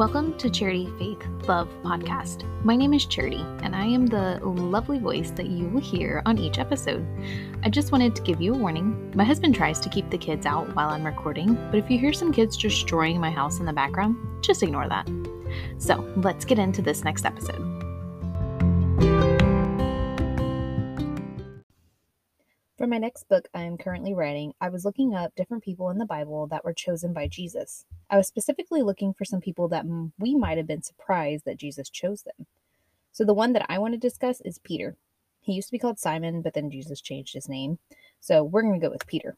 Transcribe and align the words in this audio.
Welcome 0.00 0.38
to 0.38 0.48
Charity 0.48 0.90
Faith 0.98 1.22
Love 1.46 1.68
Podcast. 1.82 2.46
My 2.64 2.74
name 2.74 2.94
is 2.94 3.04
Charity, 3.04 3.44
and 3.62 3.76
I 3.76 3.84
am 3.84 4.06
the 4.06 4.40
lovely 4.42 4.98
voice 4.98 5.30
that 5.32 5.48
you 5.48 5.68
will 5.68 5.82
hear 5.82 6.22
on 6.24 6.38
each 6.38 6.58
episode. 6.58 7.06
I 7.62 7.68
just 7.68 7.92
wanted 7.92 8.16
to 8.16 8.22
give 8.22 8.40
you 8.40 8.54
a 8.54 8.56
warning. 8.56 9.12
My 9.14 9.24
husband 9.24 9.54
tries 9.54 9.78
to 9.80 9.90
keep 9.90 10.08
the 10.08 10.16
kids 10.16 10.46
out 10.46 10.74
while 10.74 10.88
I'm 10.88 11.04
recording, 11.04 11.54
but 11.70 11.76
if 11.76 11.90
you 11.90 11.98
hear 11.98 12.14
some 12.14 12.32
kids 12.32 12.56
destroying 12.56 13.20
my 13.20 13.30
house 13.30 13.60
in 13.60 13.66
the 13.66 13.74
background, 13.74 14.16
just 14.40 14.62
ignore 14.62 14.88
that. 14.88 15.06
So 15.76 16.10
let's 16.16 16.46
get 16.46 16.58
into 16.58 16.80
this 16.80 17.04
next 17.04 17.26
episode. 17.26 17.79
For 22.80 22.86
my 22.86 22.96
next 22.96 23.28
book 23.28 23.46
I 23.52 23.64
am 23.64 23.76
currently 23.76 24.14
writing, 24.14 24.54
I 24.58 24.70
was 24.70 24.86
looking 24.86 25.14
up 25.14 25.34
different 25.34 25.62
people 25.62 25.90
in 25.90 25.98
the 25.98 26.06
Bible 26.06 26.46
that 26.46 26.64
were 26.64 26.72
chosen 26.72 27.12
by 27.12 27.28
Jesus. 27.28 27.84
I 28.08 28.16
was 28.16 28.26
specifically 28.26 28.80
looking 28.80 29.12
for 29.12 29.26
some 29.26 29.42
people 29.42 29.68
that 29.68 29.84
we 30.18 30.34
might 30.34 30.56
have 30.56 30.66
been 30.66 30.82
surprised 30.82 31.44
that 31.44 31.58
Jesus 31.58 31.90
chose 31.90 32.22
them. 32.22 32.46
So 33.12 33.22
the 33.22 33.34
one 33.34 33.52
that 33.52 33.66
I 33.68 33.76
want 33.76 33.92
to 33.92 33.98
discuss 33.98 34.40
is 34.46 34.60
Peter. 34.64 34.96
He 35.42 35.52
used 35.52 35.68
to 35.68 35.72
be 35.72 35.78
called 35.78 35.98
Simon, 35.98 36.40
but 36.40 36.54
then 36.54 36.70
Jesus 36.70 37.02
changed 37.02 37.34
his 37.34 37.50
name. 37.50 37.78
So 38.18 38.42
we're 38.42 38.62
going 38.62 38.80
to 38.80 38.86
go 38.86 38.90
with 38.90 39.06
Peter. 39.06 39.36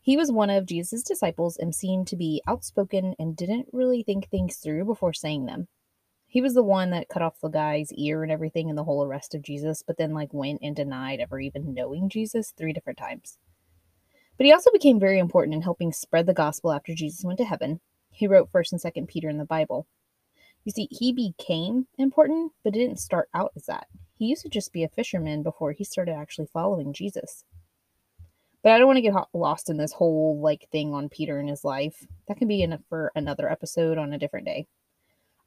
He 0.00 0.16
was 0.16 0.30
one 0.30 0.48
of 0.48 0.66
Jesus' 0.66 1.02
disciples 1.02 1.56
and 1.56 1.74
seemed 1.74 2.06
to 2.06 2.16
be 2.16 2.42
outspoken 2.46 3.16
and 3.18 3.36
didn't 3.36 3.70
really 3.72 4.04
think 4.04 4.28
things 4.28 4.58
through 4.58 4.84
before 4.84 5.12
saying 5.12 5.46
them 5.46 5.66
he 6.32 6.40
was 6.40 6.54
the 6.54 6.62
one 6.62 6.88
that 6.88 7.10
cut 7.10 7.20
off 7.20 7.42
the 7.42 7.50
guy's 7.50 7.92
ear 7.92 8.22
and 8.22 8.32
everything 8.32 8.70
in 8.70 8.74
the 8.74 8.84
whole 8.84 9.04
arrest 9.04 9.34
of 9.34 9.42
Jesus, 9.42 9.84
but 9.86 9.98
then 9.98 10.14
like 10.14 10.32
went 10.32 10.60
and 10.62 10.74
denied 10.74 11.20
ever 11.20 11.38
even 11.38 11.74
knowing 11.74 12.08
Jesus 12.08 12.54
three 12.56 12.72
different 12.72 12.98
times. 12.98 13.36
But 14.38 14.46
he 14.46 14.52
also 14.54 14.70
became 14.72 14.98
very 14.98 15.18
important 15.18 15.54
in 15.54 15.60
helping 15.60 15.92
spread 15.92 16.24
the 16.24 16.32
gospel 16.32 16.72
after 16.72 16.94
Jesus 16.94 17.22
went 17.22 17.36
to 17.40 17.44
heaven. 17.44 17.80
He 18.10 18.26
wrote 18.26 18.50
1st 18.50 18.72
and 18.72 18.80
2nd 18.80 19.08
Peter 19.08 19.28
in 19.28 19.36
the 19.36 19.44
Bible. 19.44 19.86
You 20.64 20.72
see, 20.72 20.88
he 20.90 21.12
became 21.12 21.86
important, 21.98 22.52
but 22.64 22.72
didn't 22.72 22.98
start 22.98 23.28
out 23.34 23.52
as 23.54 23.66
that. 23.66 23.88
He 24.16 24.24
used 24.24 24.40
to 24.44 24.48
just 24.48 24.72
be 24.72 24.84
a 24.84 24.88
fisherman 24.88 25.42
before 25.42 25.72
he 25.72 25.84
started 25.84 26.14
actually 26.14 26.46
following 26.46 26.94
Jesus. 26.94 27.44
But 28.62 28.72
I 28.72 28.78
don't 28.78 28.86
want 28.86 28.96
to 28.96 29.02
get 29.02 29.14
lost 29.34 29.68
in 29.68 29.76
this 29.76 29.92
whole 29.92 30.40
like 30.40 30.66
thing 30.72 30.94
on 30.94 31.10
Peter 31.10 31.38
and 31.38 31.50
his 31.50 31.62
life. 31.62 32.06
That 32.26 32.38
can 32.38 32.48
be 32.48 32.62
enough 32.62 32.80
for 32.88 33.12
another 33.14 33.50
episode 33.50 33.98
on 33.98 34.14
a 34.14 34.18
different 34.18 34.46
day. 34.46 34.66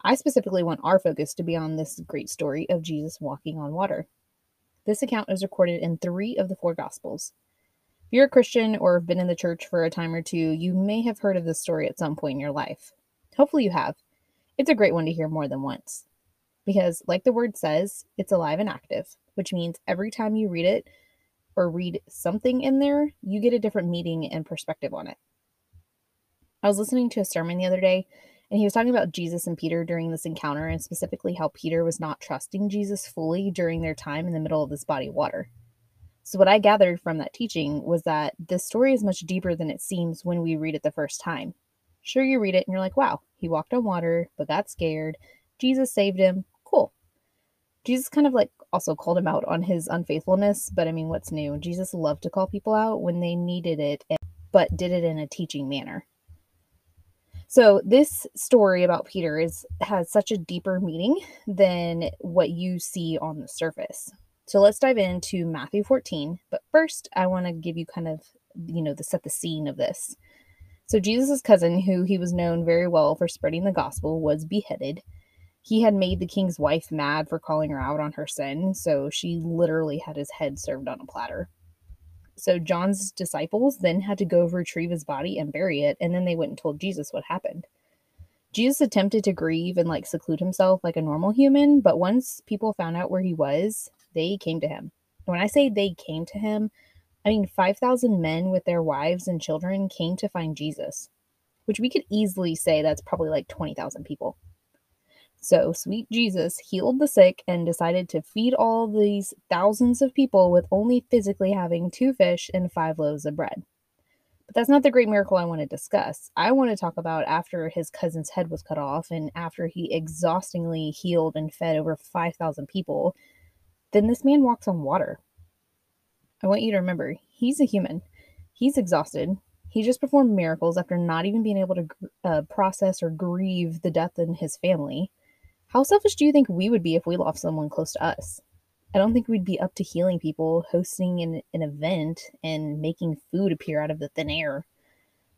I 0.06 0.14
specifically 0.14 0.62
want 0.62 0.82
our 0.84 1.00
focus 1.00 1.34
to 1.34 1.42
be 1.42 1.56
on 1.56 1.78
this 1.78 2.00
great 2.06 2.30
story 2.30 2.70
of 2.70 2.84
Jesus 2.84 3.20
walking 3.20 3.58
on 3.58 3.72
water. 3.72 4.06
This 4.86 5.02
account 5.02 5.32
is 5.32 5.42
recorded 5.42 5.82
in 5.82 5.98
three 5.98 6.38
of 6.38 6.48
the 6.48 6.56
four 6.56 6.76
Gospels. 6.76 7.34
If 8.06 8.14
you're 8.14 8.26
a 8.26 8.30
Christian 8.30 8.76
or 8.76 9.00
have 9.00 9.08
been 9.08 9.20
in 9.20 9.26
the 9.26 9.36
church 9.36 9.66
for 9.66 9.84
a 9.84 9.90
time 9.90 10.14
or 10.14 10.22
two, 10.22 10.38
you 10.38 10.76
may 10.76 11.02
have 11.02 11.18
heard 11.18 11.36
of 11.36 11.44
this 11.44 11.60
story 11.60 11.90
at 11.90 11.98
some 11.98 12.16
point 12.16 12.34
in 12.34 12.40
your 12.40 12.52
life. 12.52 12.92
Hopefully, 13.36 13.64
you 13.64 13.72
have. 13.72 13.96
It's 14.60 14.70
a 14.70 14.76
great 14.76 14.94
one 14.94 15.08
to 15.08 15.12
hear 15.12 15.28
more 15.28 15.48
than 15.48 15.64
once. 15.64 16.06
Because, 16.68 17.02
like 17.08 17.24
the 17.24 17.34
word 17.34 17.58
says, 17.58 18.06
it's 18.16 18.32
alive 18.32 18.60
and 18.60 18.70
active, 18.70 19.16
which 19.34 19.54
means 19.54 19.80
every 19.88 20.12
time 20.12 20.36
you 20.36 20.50
read 20.50 20.68
it 20.68 20.88
or 21.56 21.68
read 21.68 22.00
something 22.08 22.62
in 22.62 22.78
there, 22.78 23.16
you 23.24 23.42
get 23.42 23.54
a 23.54 23.60
different 23.60 23.90
meaning 23.90 24.32
and 24.32 24.46
perspective 24.46 24.94
on 24.94 25.08
it. 25.08 25.18
I 26.62 26.68
was 26.68 26.78
listening 26.78 27.10
to 27.10 27.22
a 27.22 27.26
sermon 27.26 27.58
the 27.58 27.66
other 27.66 27.82
day 27.82 28.06
and 28.52 28.60
he 28.60 28.64
was 28.64 28.74
talking 28.74 28.90
about 28.90 29.12
Jesus 29.12 29.48
and 29.48 29.58
Peter 29.58 29.84
during 29.84 30.12
this 30.12 30.26
encounter, 30.26 30.68
and 30.68 30.82
specifically 30.82 31.34
how 31.34 31.52
Peter 31.54 31.84
was 31.84 32.00
not 32.00 32.22
trusting 32.22 32.70
Jesus 32.70 33.08
fully 33.08 33.50
during 33.52 33.82
their 33.82 33.96
time 33.96 34.28
in 34.28 34.34
the 34.34 34.40
middle 34.40 34.64
of 34.64 34.70
this 34.70 34.84
body 34.84 35.08
of 35.08 35.16
water. 35.16 35.50
So, 36.24 36.40
what 36.40 36.48
I 36.48 36.60
gathered 36.60 37.02
from 37.02 37.18
that 37.20 37.34
teaching 37.34 37.84
was 37.84 38.04
that 38.04 38.34
this 38.40 38.66
story 38.66 38.94
is 38.94 39.04
much 39.04 39.20
deeper 39.22 39.56
than 39.56 39.70
it 39.70 39.82
seems 39.82 40.26
when 40.26 40.42
we 40.42 40.56
read 40.56 40.76
it 40.76 40.84
the 40.84 40.92
first 40.92 41.22
time. 41.22 41.54
Sure, 42.02 42.24
you 42.24 42.40
read 42.40 42.56
it 42.56 42.66
and 42.68 42.74
you're 42.74 42.82
like, 42.82 42.98
wow, 42.98 43.22
he 43.38 43.50
walked 43.50 43.74
on 43.74 43.84
water, 43.84 44.30
but 44.38 44.48
got 44.48 44.70
scared. 44.70 45.18
Jesus 45.60 45.92
saved 45.92 46.20
him. 46.20 46.46
Cool. 46.64 46.94
Jesus 47.84 48.10
kind 48.10 48.28
of 48.28 48.34
like 48.34 48.52
also 48.72 48.96
called 48.96 49.18
him 49.18 49.28
out 49.28 49.46
on 49.46 49.64
his 49.64 49.88
unfaithfulness, 49.88 50.70
but 50.70 50.88
I 50.88 50.92
mean, 50.92 51.10
what's 51.10 51.32
new? 51.32 51.58
Jesus 51.58 51.94
loved 51.94 52.24
to 52.24 52.30
call 52.30 52.48
people 52.48 52.74
out 52.74 53.02
when 53.02 53.20
they 53.20 53.36
needed 53.36 53.80
it, 53.80 54.04
but 54.52 54.76
did 54.76 54.92
it 54.92 55.04
in 55.04 55.18
a 55.18 55.28
teaching 55.28 55.70
manner. 55.70 56.06
So 57.56 57.80
this 57.86 58.28
story 58.36 58.84
about 58.84 59.06
Peter 59.06 59.40
is 59.40 59.66
has 59.80 60.12
such 60.12 60.30
a 60.30 60.38
deeper 60.38 60.82
meaning 60.82 61.18
than 61.48 62.10
what 62.20 62.50
you 62.50 62.80
see 62.80 63.18
on 63.22 63.40
the 63.40 63.48
surface. 63.48 64.12
So 64.46 64.60
let's 64.60 64.78
dive 64.78 64.98
into 64.98 65.46
Matthew 65.46 65.82
14, 65.86 66.38
but 66.52 66.64
first 66.70 67.08
I 67.16 67.28
want 67.28 67.46
to 67.46 67.54
give 67.54 67.78
you 67.78 67.86
kind 67.86 68.10
of 68.10 68.20
you 68.68 68.84
know 68.84 68.94
the 68.94 69.06
set 69.06 69.24
the 69.24 69.30
scene 69.30 69.70
of 69.70 69.78
this. 69.78 70.18
So 70.88 71.00
Jesus' 71.00 71.42
cousin, 71.42 71.80
who 71.80 72.04
he 72.04 72.18
was 72.18 72.34
known 72.34 72.66
very 72.66 72.90
well 72.90 73.16
for 73.16 73.30
spreading 73.30 73.64
the 73.64 73.72
gospel, 73.72 74.20
was 74.20 74.44
beheaded. 74.44 75.00
He 75.62 75.82
had 75.82 75.94
made 75.94 76.20
the 76.20 76.28
king's 76.28 76.60
wife 76.60 76.92
mad 76.92 77.30
for 77.30 77.40
calling 77.40 77.72
her 77.72 77.80
out 77.80 78.02
on 78.02 78.12
her 78.18 78.28
sin, 78.28 78.74
so 78.74 79.10
she 79.10 79.40
literally 79.42 80.00
had 80.00 80.18
his 80.18 80.32
head 80.40 80.60
served 80.60 80.90
on 80.90 81.00
a 81.00 81.06
platter. 81.06 81.48
So 82.36 82.60
John's 82.60 83.12
disciples 83.12 83.78
then 83.78 84.02
had 84.02 84.18
to 84.18 84.26
go 84.26 84.46
retrieve 84.46 84.92
his 84.92 85.04
body 85.04 85.38
and 85.40 85.54
bury 85.54 85.84
it, 85.84 85.98
and 86.02 86.14
then 86.14 86.26
they 86.26 86.36
went 86.36 86.50
and 86.50 86.58
told 86.58 86.80
Jesus 86.80 87.14
what 87.14 87.24
happened. 87.26 87.66
Jesus 88.52 88.80
attempted 88.82 89.24
to 89.26 89.34
grieve 89.34 89.78
and 89.78 89.90
like 89.90 90.06
seclude 90.06 90.40
himself 90.40 90.82
like 90.84 90.96
a 90.96 91.02
normal 91.02 91.32
human, 91.32 91.82
but 91.82 92.00
once 92.00 92.42
people 92.46 92.74
found 92.74 92.96
out 92.96 93.12
where 93.12 93.22
he 93.22 93.34
was, 93.34 93.90
they 94.14 94.38
came 94.38 94.62
to 94.62 94.68
him. 94.68 94.92
When 95.26 95.40
I 95.40 95.48
say 95.48 95.70
they 95.70 95.94
came 95.94 96.26
to 96.28 96.40
him, 96.40 96.72
I 97.26 97.30
mean 97.30 97.48
5,000 97.48 98.22
men 98.22 98.52
with 98.52 98.64
their 98.66 98.84
wives 98.84 99.28
and 99.28 99.42
children 99.42 99.90
came 99.90 100.16
to 100.18 100.30
find 100.30 100.56
Jesus, 100.56 101.10
which 101.66 101.80
we 101.80 101.90
could 101.90 102.04
easily 102.10 102.56
say 102.56 102.82
that's 102.82 103.02
probably 103.02 103.30
like 103.30 103.48
20,000 103.48 104.04
people. 104.06 104.38
So, 105.46 105.74
sweet 105.74 106.08
Jesus 106.12 106.58
healed 106.58 106.98
the 106.98 107.08
sick 107.08 107.44
and 107.48 107.68
decided 107.68 108.10
to 108.10 108.24
feed 108.24 108.56
all 108.56 108.88
these 108.88 109.32
thousands 109.48 110.02
of 110.02 110.16
people 110.16 110.52
with 110.52 110.66
only 110.72 111.06
physically 111.12 111.52
having 111.52 111.92
two 111.92 112.14
fish 112.14 112.50
and 112.52 112.72
five 112.72 112.98
loaves 112.98 113.28
of 113.28 113.36
bread. 113.36 113.62
But 114.48 114.56
that's 114.56 114.70
not 114.70 114.82
the 114.82 114.90
great 114.90 115.08
miracle 115.08 115.38
I 115.38 115.46
want 115.46 115.62
to 115.62 115.68
discuss. 115.68 116.32
I 116.36 116.52
want 116.52 116.72
to 116.72 116.76
talk 116.76 116.98
about 116.98 117.28
after 117.28 117.70
his 117.70 117.92
cousin's 117.92 118.32
head 118.32 118.50
was 118.50 118.64
cut 118.64 118.80
off 118.80 119.12
and 119.12 119.30
after 119.36 119.68
he 119.68 119.94
exhaustingly 119.94 120.90
healed 120.90 121.36
and 121.36 121.54
fed 121.54 121.78
over 121.78 121.96
5,000 121.96 122.68
people, 122.68 123.16
then 123.94 124.08
this 124.08 124.26
man 124.26 124.42
walks 124.42 124.68
on 124.68 124.82
water. 124.82 125.20
I 126.42 126.48
want 126.48 126.64
you 126.64 126.72
to 126.72 126.78
remember, 126.78 127.14
he's 127.30 127.60
a 127.60 127.66
human. 127.66 128.02
He's 128.52 128.80
exhausted. 128.80 129.38
He 129.70 129.84
just 129.84 130.02
performed 130.02 130.36
miracles 130.36 130.76
after 130.76 130.98
not 130.98 131.28
even 131.28 131.44
being 131.44 131.60
able 131.60 131.76
to 131.76 131.88
uh, 132.24 132.42
process 132.50 133.04
or 133.04 133.12
grieve 133.12 133.84
the 133.84 133.92
death 133.92 134.18
in 134.18 134.34
his 134.34 134.58
family. 134.58 135.12
How 135.76 135.84
selfish 135.84 136.16
do 136.16 136.24
you 136.24 136.32
think 136.32 136.48
we 136.48 136.70
would 136.70 136.84
be 136.84 136.96
if 136.96 137.06
we 137.06 137.18
lost 137.18 137.42
someone 137.42 137.68
close 137.68 137.92
to 137.92 138.02
us? 138.02 138.40
I 138.94 138.98
don't 138.98 139.12
think 139.12 139.28
we'd 139.28 139.44
be 139.44 139.60
up 139.60 139.76
to 139.76 139.84
healing 139.84 140.20
people, 140.20 140.66
hosting 140.72 141.20
an, 141.20 141.42
an 141.54 141.62
event, 141.62 142.22
and 142.42 142.80
making 142.80 143.18
food 143.30 143.52
appear 143.52 143.82
out 143.82 143.92
of 143.92 144.00
the 144.00 144.08
thin 144.08 144.30
air. 144.30 144.66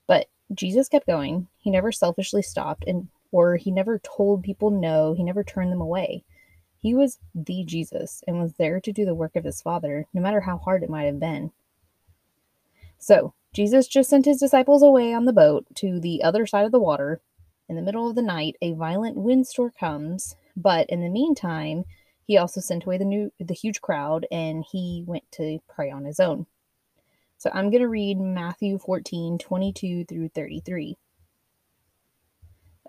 But 0.05 0.27
Jesus 0.53 0.89
kept 0.89 1.07
going. 1.07 1.47
He 1.57 1.71
never 1.71 1.91
selfishly 1.91 2.43
stopped, 2.43 2.83
and 2.85 3.07
or 3.31 3.55
he 3.55 3.71
never 3.71 3.97
told 3.97 4.43
people 4.43 4.69
no. 4.69 5.15
He 5.15 5.23
never 5.23 5.43
turned 5.43 5.71
them 5.71 5.81
away. 5.81 6.23
He 6.77 6.93
was 6.93 7.17
the 7.33 7.63
Jesus 7.65 8.23
and 8.27 8.39
was 8.39 8.53
there 8.59 8.79
to 8.79 8.93
do 8.93 9.05
the 9.05 9.15
work 9.15 9.35
of 9.35 9.43
his 9.43 9.59
Father, 9.59 10.05
no 10.13 10.21
matter 10.21 10.41
how 10.41 10.59
hard 10.59 10.83
it 10.83 10.89
might 10.91 11.05
have 11.05 11.19
been. 11.19 11.49
So, 12.99 13.33
Jesus 13.53 13.87
just 13.87 14.11
sent 14.11 14.25
his 14.25 14.37
disciples 14.37 14.83
away 14.83 15.15
on 15.15 15.25
the 15.25 15.33
boat 15.33 15.65
to 15.77 15.99
the 15.99 16.21
other 16.21 16.45
side 16.45 16.67
of 16.67 16.71
the 16.71 16.79
water 16.79 17.21
in 17.69 17.75
the 17.75 17.81
middle 17.81 18.09
of 18.09 18.16
the 18.16 18.22
night, 18.22 18.55
a 18.61 18.73
violent 18.73 19.17
windstorm 19.17 19.72
comes, 19.79 20.35
but 20.55 20.89
in 20.89 21.01
the 21.01 21.09
meantime, 21.09 21.83
he 22.25 22.38
also 22.38 22.61
sent 22.61 22.85
away 22.85 22.97
the 22.97 23.05
new 23.05 23.31
the 23.39 23.53
huge 23.53 23.81
crowd 23.81 24.25
and 24.31 24.66
he 24.69 25.03
went 25.05 25.23
to 25.33 25.59
pray 25.67 25.89
on 25.89 26.05
his 26.05 26.19
own. 26.19 26.45
So 27.38 27.50
I'm 27.53 27.69
going 27.69 27.81
to 27.81 27.88
read 27.88 28.19
Matthew 28.19 28.79
14, 28.79 29.37
22 29.37 30.05
through 30.05 30.29
33. 30.29 30.97